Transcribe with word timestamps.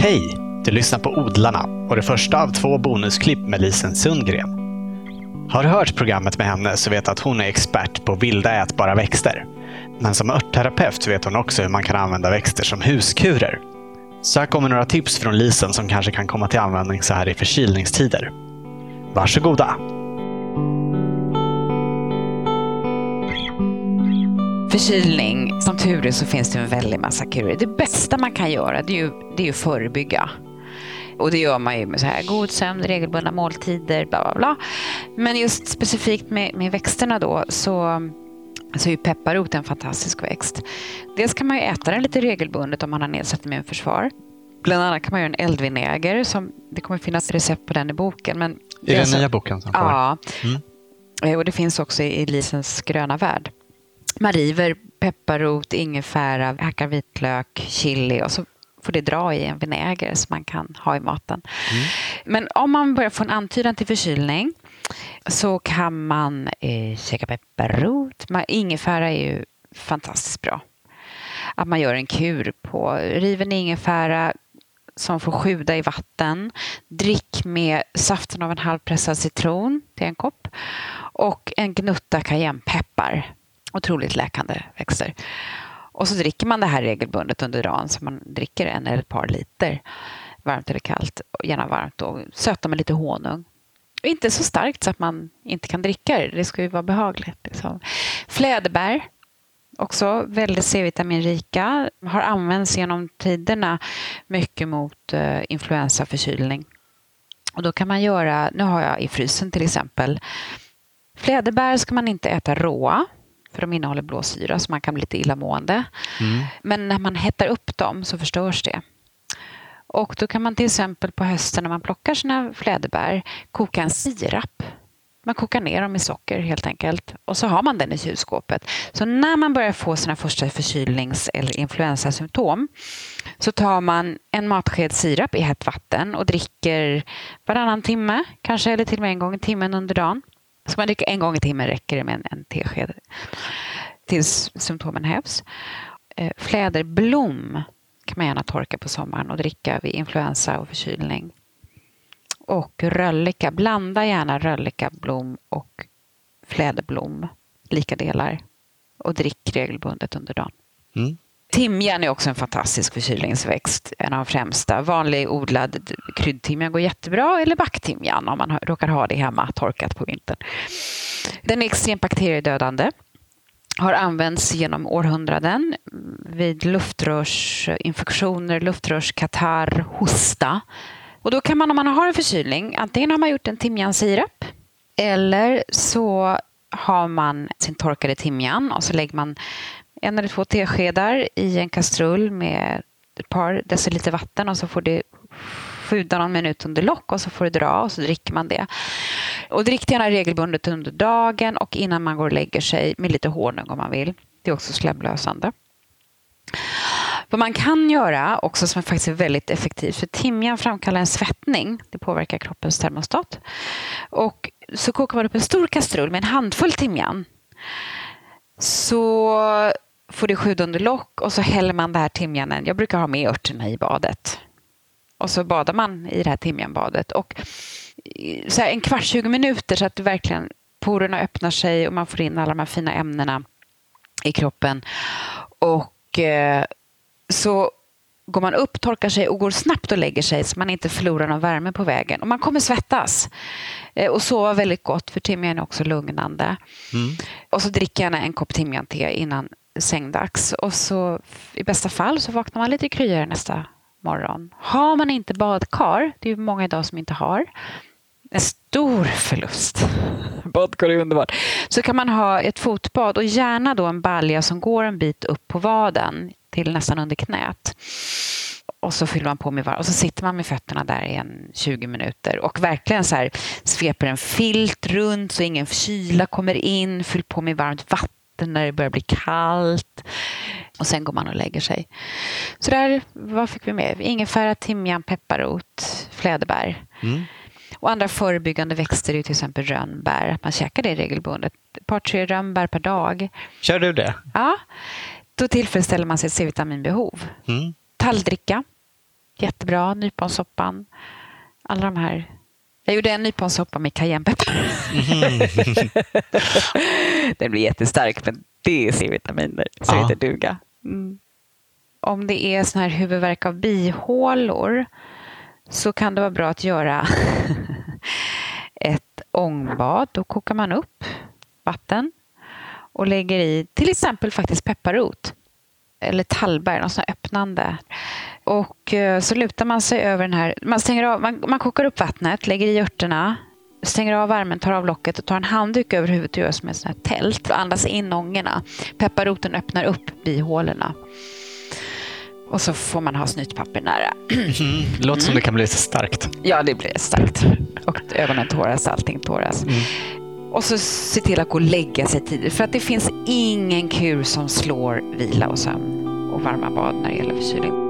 Hej! 0.00 0.38
Du 0.64 0.70
lyssnar 0.70 0.98
på 0.98 1.10
Odlarna 1.10 1.64
och 1.88 1.96
det 1.96 2.02
första 2.02 2.42
av 2.42 2.52
två 2.52 2.78
bonusklipp 2.78 3.38
med 3.38 3.60
Lisen 3.60 3.94
Sundgren. 3.94 4.50
Har 5.50 5.62
du 5.62 5.68
hört 5.68 5.96
programmet 5.96 6.38
med 6.38 6.46
henne 6.46 6.76
så 6.76 6.90
vet 6.90 7.08
att 7.08 7.18
hon 7.18 7.40
är 7.40 7.44
expert 7.44 8.04
på 8.04 8.14
vilda 8.14 8.62
ätbara 8.62 8.94
växter. 8.94 9.46
Men 10.00 10.14
som 10.14 10.30
örtterapeut 10.30 11.06
vet 11.06 11.24
hon 11.24 11.36
också 11.36 11.62
hur 11.62 11.68
man 11.68 11.82
kan 11.82 11.96
använda 11.96 12.30
växter 12.30 12.64
som 12.64 12.80
huskurer. 12.80 13.58
Så 14.22 14.40
här 14.40 14.46
kommer 14.46 14.68
några 14.68 14.84
tips 14.84 15.18
från 15.18 15.38
Lisen 15.38 15.72
som 15.72 15.88
kanske 15.88 16.12
kan 16.12 16.26
komma 16.26 16.48
till 16.48 16.60
användning 16.60 17.02
så 17.02 17.14
här 17.14 17.28
i 17.28 17.34
förkylningstider. 17.34 18.30
Varsågoda! 19.14 19.97
Förkylning, 24.78 25.60
som 25.60 25.76
tur 25.76 26.06
är 26.06 26.10
så 26.10 26.26
finns 26.26 26.52
det 26.52 26.58
en 26.58 26.68
väldig 26.68 27.00
massa 27.00 27.26
kurer. 27.26 27.56
Det 27.58 27.66
bästa 27.66 28.18
man 28.18 28.32
kan 28.32 28.50
göra 28.50 28.82
det 28.82 28.92
är 28.92 28.96
ju, 28.96 29.10
det 29.36 29.42
är 29.42 29.46
ju 29.46 29.52
förebygga. 29.52 30.30
Och 31.18 31.30
det 31.30 31.38
gör 31.38 31.58
man 31.58 31.78
ju 31.78 31.86
med 31.86 32.00
så 32.00 32.06
här 32.06 32.22
god 32.22 32.50
sömn, 32.50 32.82
regelbundna 32.82 33.32
måltider, 33.32 34.06
bla 34.06 34.22
bla 34.22 34.34
bla. 34.34 34.56
Men 35.16 35.36
just 35.36 35.68
specifikt 35.68 36.30
med, 36.30 36.54
med 36.54 36.72
växterna 36.72 37.18
då 37.18 37.44
så 37.48 38.00
så 38.76 38.90
är 38.90 38.96
pepparrot 38.96 39.54
en 39.54 39.64
fantastisk 39.64 40.22
växt. 40.22 40.62
Dels 41.16 41.34
kan 41.34 41.46
man 41.46 41.56
ju 41.56 41.62
äta 41.62 41.90
den 41.90 42.02
lite 42.02 42.20
regelbundet 42.20 42.82
om 42.82 42.90
man 42.90 43.00
har 43.00 43.08
nedsatt 43.08 43.46
immunförsvar. 43.46 44.10
Bland 44.62 44.82
annat 44.82 45.02
kan 45.02 45.10
man 45.10 45.20
göra 45.20 45.32
en 45.38 45.46
eldvinäger. 45.46 46.24
Som, 46.24 46.52
det 46.70 46.80
kommer 46.80 46.98
finnas 46.98 47.30
recept 47.30 47.66
på 47.66 47.72
den 47.72 47.90
i 47.90 47.92
boken. 47.92 48.38
Men 48.38 48.52
I 48.52 48.90
den 48.90 49.00
alltså, 49.00 49.18
nya 49.18 49.28
boken? 49.28 49.60
Som 49.60 49.70
ja. 49.74 50.16
Mm. 50.44 50.60
Eh, 51.22 51.38
och 51.38 51.44
det 51.44 51.52
finns 51.52 51.78
också 51.78 52.02
i 52.02 52.26
Lisens 52.26 52.82
gröna 52.82 53.16
värld. 53.16 53.52
Man 54.20 54.32
river 54.32 54.74
pepparrot, 55.00 55.72
ingefära, 55.72 56.56
hackar 56.60 56.86
vitlök, 56.86 57.58
chili 57.68 58.22
och 58.22 58.30
så 58.30 58.44
får 58.82 58.92
det 58.92 59.00
dra 59.00 59.34
i 59.34 59.44
en 59.44 59.58
vinäger 59.58 60.14
som 60.14 60.26
man 60.30 60.44
kan 60.44 60.74
ha 60.78 60.96
i 60.96 61.00
maten. 61.00 61.42
Mm. 61.72 61.84
Men 62.24 62.48
om 62.54 62.70
man 62.70 62.94
börjar 62.94 63.10
få 63.10 63.24
en 63.24 63.30
antydan 63.30 63.74
till 63.74 63.86
förkylning 63.86 64.52
så 65.26 65.58
kan 65.58 66.06
man 66.06 66.48
eh, 66.60 66.96
käka 66.96 67.26
pepparrot. 67.26 68.26
Ingefära 68.48 69.10
är 69.10 69.24
ju 69.24 69.44
fantastiskt 69.74 70.40
bra. 70.40 70.60
Att 71.54 71.68
man 71.68 71.80
gör 71.80 71.94
en 71.94 72.06
kur 72.06 72.52
på 72.62 72.92
riven 72.94 73.52
ingefära 73.52 74.32
som 74.96 75.20
får 75.20 75.32
sjuda 75.32 75.76
i 75.76 75.82
vatten. 75.82 76.50
Drick 76.88 77.44
med 77.44 77.82
saften 77.94 78.42
av 78.42 78.50
en 78.50 78.58
halvpressad 78.58 79.18
citron 79.18 79.82
till 79.94 80.06
en 80.06 80.14
kopp 80.14 80.48
och 81.12 81.52
en 81.56 81.74
gnutta 81.74 82.20
cayennepeppar. 82.20 83.34
Otroligt 83.72 84.16
läkande 84.16 84.62
växter. 84.76 85.14
Och 85.92 86.08
så 86.08 86.14
dricker 86.14 86.46
man 86.46 86.60
det 86.60 86.66
här 86.66 86.82
regelbundet 86.82 87.42
under 87.42 87.62
dagen 87.62 87.88
så 87.88 88.04
man 88.04 88.20
dricker 88.26 88.66
en 88.66 88.86
eller 88.86 88.98
ett 88.98 89.08
par 89.08 89.26
liter 89.26 89.82
varmt 90.42 90.70
eller 90.70 90.80
kallt, 90.80 91.20
gärna 91.44 91.66
varmt 91.66 92.02
och 92.02 92.20
söta 92.32 92.68
med 92.68 92.78
lite 92.78 92.92
honung. 92.92 93.44
Inte 94.02 94.30
så 94.30 94.42
starkt 94.42 94.84
så 94.84 94.90
att 94.90 94.98
man 94.98 95.30
inte 95.44 95.68
kan 95.68 95.82
dricka 95.82 96.18
det. 96.18 96.28
Det 96.28 96.44
ska 96.44 96.62
ju 96.62 96.68
vara 96.68 96.82
behagligt. 96.82 97.38
Liksom. 97.44 97.80
Fläderbär, 98.28 99.04
också 99.78 100.24
väldigt 100.28 100.64
C-vitaminrika. 100.64 101.90
Har 102.06 102.20
använts 102.20 102.76
genom 102.76 103.08
tiderna 103.08 103.78
mycket 104.26 104.68
mot 104.68 105.14
uh, 105.14 105.40
influensaförkylning. 105.48 106.64
Och 107.54 107.62
då 107.62 107.72
kan 107.72 107.88
man 107.88 108.02
göra, 108.02 108.50
nu 108.54 108.64
har 108.64 108.80
jag 108.80 109.00
i 109.00 109.08
frysen 109.08 109.50
till 109.50 109.62
exempel, 109.62 110.20
fläderbär 111.16 111.76
ska 111.76 111.94
man 111.94 112.08
inte 112.08 112.28
äta 112.28 112.54
råa 112.54 113.06
för 113.52 113.60
de 113.60 113.72
innehåller 113.72 114.02
blåsyra 114.02 114.58
så 114.58 114.72
man 114.72 114.80
kan 114.80 114.94
bli 114.94 115.00
lite 115.00 115.18
illamående. 115.18 115.84
Mm. 116.20 116.44
Men 116.62 116.88
när 116.88 116.98
man 116.98 117.14
hettar 117.14 117.46
upp 117.46 117.76
dem 117.76 118.04
så 118.04 118.18
förstörs 118.18 118.62
det. 118.62 118.80
Och 119.86 120.14
då 120.18 120.26
kan 120.26 120.42
man 120.42 120.54
till 120.54 120.66
exempel 120.66 121.12
på 121.12 121.24
hösten 121.24 121.64
när 121.64 121.68
man 121.68 121.80
plockar 121.80 122.14
sina 122.14 122.52
fläderbär 122.52 123.22
koka 123.50 123.82
en 123.82 123.90
sirap. 123.90 124.62
Man 125.24 125.34
kokar 125.34 125.60
ner 125.60 125.82
dem 125.82 125.96
i 125.96 125.98
socker 125.98 126.38
helt 126.38 126.66
enkelt 126.66 127.14
och 127.24 127.36
så 127.36 127.46
har 127.46 127.62
man 127.62 127.78
den 127.78 127.92
i 127.92 127.98
kylskåpet. 127.98 128.70
Så 128.92 129.04
när 129.04 129.36
man 129.36 129.52
börjar 129.52 129.72
få 129.72 129.96
sina 129.96 130.16
första 130.16 130.50
förkylnings 130.50 131.30
eller 131.34 131.56
influensasymptom 131.56 132.68
så 133.38 133.52
tar 133.52 133.80
man 133.80 134.18
en 134.30 134.48
matsked 134.48 134.92
sirap 134.92 135.34
i 135.34 135.40
hett 135.40 135.66
vatten 135.66 136.14
och 136.14 136.26
dricker 136.26 137.02
varannan 137.46 137.82
timme, 137.82 138.24
kanske 138.42 138.72
eller 138.72 138.84
till 138.84 138.98
och 138.98 139.02
med 139.02 139.10
en 139.10 139.18
gång 139.18 139.34
i 139.34 139.38
timmen 139.38 139.74
under 139.74 139.94
dagen. 139.94 140.22
Ska 140.68 140.80
man 140.80 140.86
dricka 140.86 141.04
en 141.04 141.18
gång 141.18 141.36
i 141.36 141.40
timmen 141.40 141.66
räcker 141.66 141.96
det 141.96 142.04
med 142.04 142.14
en, 142.14 142.22
en 142.30 142.44
tesked 142.44 142.94
tills 144.08 144.50
symptomen 144.54 145.04
hävs. 145.04 145.44
Eh, 146.16 146.32
fläderblom 146.36 147.62
kan 148.04 148.14
man 148.16 148.26
gärna 148.26 148.42
torka 148.42 148.78
på 148.78 148.88
sommaren 148.88 149.30
och 149.30 149.36
dricka 149.36 149.80
vid 149.82 149.94
influensa 149.94 150.58
och 150.58 150.68
förkylning. 150.68 151.32
Och 152.38 152.82
röllika, 152.82 153.50
blanda 153.50 154.06
gärna 154.06 154.38
röllikablom 154.38 155.38
och 155.48 155.86
fläderblom, 156.46 157.26
lika 157.70 157.96
delar. 157.96 158.38
Och 158.98 159.14
drick 159.14 159.50
regelbundet 159.52 160.16
under 160.16 160.34
dagen. 160.34 160.52
Mm. 160.96 161.18
Timjan 161.52 162.04
är 162.04 162.08
också 162.08 162.28
en 162.28 162.34
fantastisk 162.34 162.94
förkylningsväxt, 162.94 163.92
en 163.98 164.12
av 164.12 164.18
de 164.18 164.26
främsta. 164.26 164.82
Vanlig 164.82 165.30
odlad 165.30 165.90
kryddtimjan 166.16 166.72
går 166.72 166.80
jättebra, 166.80 167.40
eller 167.40 167.56
backtimjan 167.56 168.28
om 168.28 168.38
man 168.38 168.58
råkar 168.62 168.88
ha 168.88 169.06
det 169.06 169.14
hemma 169.14 169.50
torkat 169.54 169.96
på 169.96 170.04
vintern. 170.04 170.36
Den 171.42 171.62
är 171.62 171.66
extremt 171.66 172.00
bakteriedödande 172.00 172.90
har 173.78 173.92
använts 173.92 174.54
genom 174.54 174.86
århundraden 174.86 175.74
vid 176.18 176.64
luftrörsinfektioner, 176.64 178.60
luftrörskatarr, 178.60 179.84
hosta. 179.88 180.60
Och 181.22 181.30
då 181.30 181.40
kan 181.40 181.58
man 181.58 181.70
om 181.70 181.76
man 181.76 181.86
har 181.86 182.08
en 182.08 182.14
förkylning, 182.14 182.76
antingen 182.76 183.10
har 183.10 183.18
man 183.18 183.30
gjort 183.30 183.48
en 183.48 183.56
timjansirap 183.56 184.44
eller 184.96 185.64
så 185.68 186.38
har 186.70 187.08
man 187.08 187.48
sin 187.58 187.74
torkade 187.74 188.14
timjan 188.14 188.72
och 188.72 188.84
så 188.84 188.92
lägger 188.92 189.16
man 189.16 189.36
en 190.02 190.18
eller 190.18 190.28
två 190.28 190.44
teskedar 190.44 191.28
i 191.34 191.58
en 191.58 191.68
kastrull 191.68 192.30
med 192.30 192.82
ett 193.20 193.28
par 193.28 193.62
deciliter 193.64 194.10
vatten 194.10 194.48
och 194.48 194.56
så 194.56 194.68
får 194.68 194.80
det 194.80 195.02
sjuda 195.88 196.18
någon 196.18 196.32
minut 196.32 196.64
under 196.64 196.82
lock 196.82 197.12
och 197.12 197.20
så 197.20 197.30
får 197.30 197.44
det 197.44 197.50
dra 197.50 197.82
och 197.82 197.92
så 197.92 198.00
dricker 198.00 198.32
man 198.32 198.48
det. 198.48 198.66
Och 199.50 199.64
drick 199.64 199.90
gärna 199.90 200.10
regelbundet 200.10 200.68
under 200.68 200.90
dagen 200.90 201.56
och 201.56 201.76
innan 201.76 202.02
man 202.02 202.16
går 202.16 202.24
och 202.24 202.32
lägger 202.32 202.60
sig 202.60 202.94
med 202.98 203.12
lite 203.12 203.28
honung 203.28 203.66
om 203.70 203.78
man 203.78 203.90
vill. 203.90 204.14
Det 204.42 204.50
är 204.50 204.54
också 204.54 204.72
slemlösande. 204.72 205.52
Vad 207.30 207.38
man 207.38 207.52
kan 207.52 207.90
göra 207.90 208.38
också 208.38 208.66
som 208.66 208.82
faktiskt 208.82 209.08
är 209.08 209.12
väldigt 209.12 209.50
effektivt, 209.50 209.96
för 209.96 210.06
timjan 210.06 210.58
framkallar 210.58 211.00
en 211.00 211.06
svettning. 211.06 211.80
Det 211.90 211.98
påverkar 211.98 212.38
kroppens 212.38 212.78
termostat. 212.78 213.40
Och 214.10 214.50
så 214.74 214.92
kokar 214.92 215.16
man 215.18 215.26
upp 215.26 215.34
en 215.34 215.40
stor 215.40 215.66
kastrull 215.66 216.10
med 216.10 216.18
en 216.18 216.28
handfull 216.28 216.72
timjan. 216.72 217.24
Så 218.58 219.40
får 220.18 220.26
det 220.28 220.36
sjuda 220.36 220.64
under 220.64 220.80
lock 220.80 221.20
och 221.20 221.32
så 221.32 221.42
häller 221.42 221.72
man 221.74 221.92
det 221.92 221.98
här 221.98 222.08
timjanen. 222.08 222.66
Jag 222.66 222.76
brukar 222.76 222.98
ha 222.98 223.06
med 223.06 223.28
örterna 223.28 223.68
i 223.68 223.76
badet. 223.76 224.38
Och 225.18 225.30
så 225.30 225.44
badar 225.44 225.74
man 225.74 226.06
i 226.06 226.22
det 226.22 226.30
här 226.30 226.36
timjanbadet. 226.36 227.12
Och 227.12 227.34
så 228.48 228.62
en 228.62 228.80
kvart, 228.80 229.04
20 229.04 229.28
minuter 229.28 229.76
så 229.76 229.84
att 229.84 230.00
verkligen 230.00 230.50
porerna 230.80 231.20
öppnar 231.20 231.50
sig 231.50 231.86
och 231.86 231.92
man 231.92 232.06
får 232.06 232.20
in 232.20 232.38
alla 232.38 232.48
de 232.48 232.58
här 232.58 232.66
fina 232.66 232.92
ämnena 232.92 233.42
i 234.24 234.32
kroppen. 234.32 234.84
Och 235.58 236.18
eh, 236.18 236.64
så 237.28 237.70
går 238.26 238.40
man 238.40 238.54
upp, 238.54 238.80
torkar 238.80 239.08
sig 239.08 239.28
och 239.28 239.38
går 239.38 239.50
snabbt 239.50 239.92
och 239.92 239.98
lägger 239.98 240.22
sig 240.22 240.44
så 240.44 240.58
man 240.58 240.70
inte 240.70 240.88
förlorar 240.88 241.28
någon 241.28 241.40
värme 241.40 241.72
på 241.72 241.84
vägen. 241.84 242.20
Och 242.20 242.28
man 242.28 242.38
kommer 242.38 242.60
svettas 242.60 243.30
eh, 243.94 244.10
och 244.10 244.22
sova 244.22 244.54
väldigt 244.54 244.82
gott 244.82 245.10
för 245.10 245.20
timjan 245.20 245.58
är 245.58 245.62
också 245.62 245.84
lugnande. 245.84 246.56
Mm. 246.92 247.16
Och 247.50 247.62
så 247.62 247.68
dricker 247.68 248.04
jag 248.04 248.14
en 248.14 248.32
kopp 248.32 248.54
timjante 248.54 249.12
innan 249.12 249.48
sängdags. 249.80 250.52
Och 250.52 250.74
så 250.74 251.20
i 251.54 251.64
bästa 251.64 251.88
fall 251.88 252.20
så 252.20 252.32
vaknar 252.32 252.62
man 252.62 252.70
lite 252.70 252.88
kryare 252.88 253.26
nästa 253.26 253.66
morgon. 254.04 254.50
Har 254.56 254.96
man 254.96 255.10
inte 255.10 255.34
badkar, 255.34 256.12
det 256.18 256.30
är 256.30 256.36
många 256.36 256.64
idag 256.64 256.86
som 256.86 256.98
inte 256.98 257.14
har, 257.14 257.44
en 258.30 258.40
stor 258.40 259.04
förlust. 259.04 259.88
Badkar 260.44 260.88
är 260.88 260.96
underbart. 260.96 261.32
Så 261.68 261.82
kan 261.82 261.96
man 261.96 262.08
ha 262.08 262.40
ett 262.40 262.58
fotbad 262.58 263.18
och 263.18 263.24
gärna 263.24 263.74
då 263.74 263.86
en 263.86 264.00
balja 264.00 264.42
som 264.42 264.60
går 264.60 264.84
en 264.84 264.98
bit 264.98 265.24
upp 265.24 265.48
på 265.48 265.58
vaden 265.58 266.32
till 266.50 266.72
nästan 266.72 266.98
under 266.98 267.16
knät. 267.16 267.76
Och 268.80 268.94
så 268.94 269.06
fyller 269.06 269.26
man 269.26 269.36
på 269.38 269.50
med 269.50 269.64
varmt 269.64 269.78
och 269.78 269.86
så 269.86 269.92
sitter 269.92 270.22
man 270.24 270.36
med 270.36 270.46
fötterna 270.46 270.84
där 270.84 271.02
i 271.02 271.14
en 271.14 271.50
20 271.54 271.86
minuter 271.86 272.38
och 272.38 272.62
verkligen 272.62 273.04
så 273.04 273.16
här 273.16 273.30
sveper 273.64 274.06
en 274.06 274.16
filt 274.16 274.86
runt 274.86 275.32
så 275.32 275.42
ingen 275.42 275.66
kyla 275.66 276.26
kommer 276.26 276.54
in, 276.54 277.04
fyll 277.04 277.22
på 277.22 277.40
med 277.40 277.56
varmt 277.56 277.90
vatten 277.90 278.17
när 278.46 278.66
det 278.66 278.72
börjar 278.72 278.90
bli 278.90 279.00
kallt. 279.00 280.04
Och 280.78 280.86
sen 280.86 281.04
går 281.04 281.12
man 281.12 281.28
och 281.28 281.34
lägger 281.36 281.60
sig. 281.60 281.88
Så 282.58 282.70
där, 282.70 283.00
vad 283.12 283.50
fick 283.50 283.68
vi 283.68 283.72
med? 283.72 284.00
Ingefära, 284.00 284.54
timjan, 284.54 285.02
pepparrot, 285.02 286.08
fläderbär. 286.10 286.84
Mm. 287.02 287.24
Och 287.78 287.90
andra 287.90 288.08
förebyggande 288.08 288.74
växter 288.74 289.14
är 289.14 289.22
till 289.22 289.32
exempel 289.32 289.64
rönnbär. 289.64 290.28
Att 290.28 290.42
man 290.42 290.52
käkar 290.52 290.82
det 290.82 290.94
regelbundet. 290.94 291.52
Ett 291.80 291.86
par, 291.86 292.00
tre 292.00 292.26
rönnbär 292.26 292.66
per 292.66 292.80
dag. 292.80 293.28
Kör 293.60 293.78
du 293.78 293.92
det? 293.92 294.14
Ja. 294.34 294.56
Då 295.34 295.48
tillfredsställer 295.48 296.06
man 296.06 296.18
sitt 296.18 296.32
C-vitaminbehov. 296.32 297.24
Mm. 297.48 297.74
Talldricka. 297.96 298.64
jättebra. 299.38 299.94
Nyponsoppan. 299.94 300.86
Alla 301.62 301.80
de 301.82 301.96
här. 301.96 302.30
Jag 302.84 302.94
gjorde 302.94 303.10
en 303.10 303.22
nyponsoppa 303.22 303.78
med 303.78 303.94
cayennepeppar. 303.94 304.54
Mm. 304.92 305.40
Den 307.38 307.50
blir 307.50 307.62
jättestark, 307.62 308.26
men 308.26 308.44
det 308.62 308.88
är 308.88 308.92
C-vitaminer, 308.92 309.66
så 309.80 309.94
ja. 309.94 309.96
det 309.96 310.02
inte 310.02 310.26
duga. 310.26 310.58
Mm. 310.84 311.18
Om 312.00 312.26
det 312.26 312.46
är 312.46 312.64
sån 312.64 312.82
här 312.82 312.88
huvudvärk 312.88 313.46
av 313.46 313.54
bihålor 313.54 314.84
så 315.70 315.92
kan 315.92 316.14
det 316.14 316.20
vara 316.20 316.30
bra 316.30 316.48
att 316.48 316.64
göra 316.64 317.06
ett 318.80 319.22
ångbad. 319.30 320.08
Då 320.12 320.24
kokar 320.24 320.54
man 320.54 320.72
upp 320.72 321.04
vatten 321.64 322.12
och 322.92 323.06
lägger 323.06 323.38
i 323.38 323.66
till 323.74 323.88
exempel 323.88 324.30
faktiskt 324.30 324.64
pepparrot 324.64 325.34
eller 326.00 326.24
tallbär, 326.24 326.80
något 326.80 326.92
sånt 326.92 327.10
öppnande. 327.10 327.78
Och 328.44 328.94
eh, 328.94 329.20
så 329.20 329.34
lutar 329.34 329.64
man 329.64 329.80
sig 329.80 330.00
över 330.00 330.24
den 330.24 330.34
här. 330.34 330.54
Man, 330.62 330.80
stänger 330.80 331.04
av, 331.04 331.20
man, 331.20 331.44
man 331.48 331.58
kokar 331.58 331.84
upp 331.84 332.00
vattnet, 332.00 332.46
lägger 332.46 332.66
i 332.66 332.80
örterna, 332.80 333.36
stänger 333.82 334.14
av 334.14 334.28
värmen, 334.28 334.58
tar 334.58 334.72
av 334.72 334.86
locket 334.86 335.18
och 335.18 335.26
tar 335.26 335.36
en 335.36 335.44
handduk 335.44 335.92
över 335.92 336.08
huvudet 336.08 336.30
och 336.30 336.38
gör 336.38 336.50
som 336.50 336.68
ett 336.68 336.76
sånt 336.76 336.96
här 336.96 337.16
tält 337.16 337.50
andas 337.50 337.86
in 337.86 338.12
ångorna. 338.12 338.62
Pepparroten 338.98 339.54
öppnar 339.54 339.84
upp 339.84 340.24
bihålorna. 340.24 340.94
Och 342.50 342.60
så 342.60 342.72
får 342.72 343.00
man 343.00 343.14
ha 343.14 343.26
snytpapper 343.26 343.80
nära. 343.80 344.12
Mm. 344.30 344.84
Låter 345.00 345.22
som 345.22 345.34
det 345.34 345.40
kan 345.40 345.54
bli 345.54 345.66
så 345.66 345.76
starkt. 345.76 346.28
Ja, 346.42 346.62
det 346.62 346.74
blir 346.74 346.92
starkt. 346.96 347.46
Och 347.86 347.96
ögonen 348.14 348.48
tåras, 348.48 348.88
allting 348.88 349.20
tåras. 349.20 349.62
Mm. 349.62 349.74
Och 350.52 350.64
så 350.64 350.78
se 350.78 351.20
till 351.20 351.40
att 351.40 351.48
gå 351.48 351.54
och 351.54 351.60
lägga 351.60 352.06
sig 352.06 352.20
tidigt. 352.20 352.52
För 352.52 352.64
att 352.64 352.72
det 352.72 352.80
finns 352.80 353.10
ingen 353.26 353.88
kur 353.88 354.22
som 354.22 354.48
slår 354.48 355.16
vila 355.18 355.48
och 355.48 355.58
sömn 355.58 356.06
och 356.32 356.42
varma 356.42 356.70
bad 356.70 356.94
när 356.94 357.08
det 357.08 357.16
gäller 357.16 357.34
förkylning. 357.34 357.87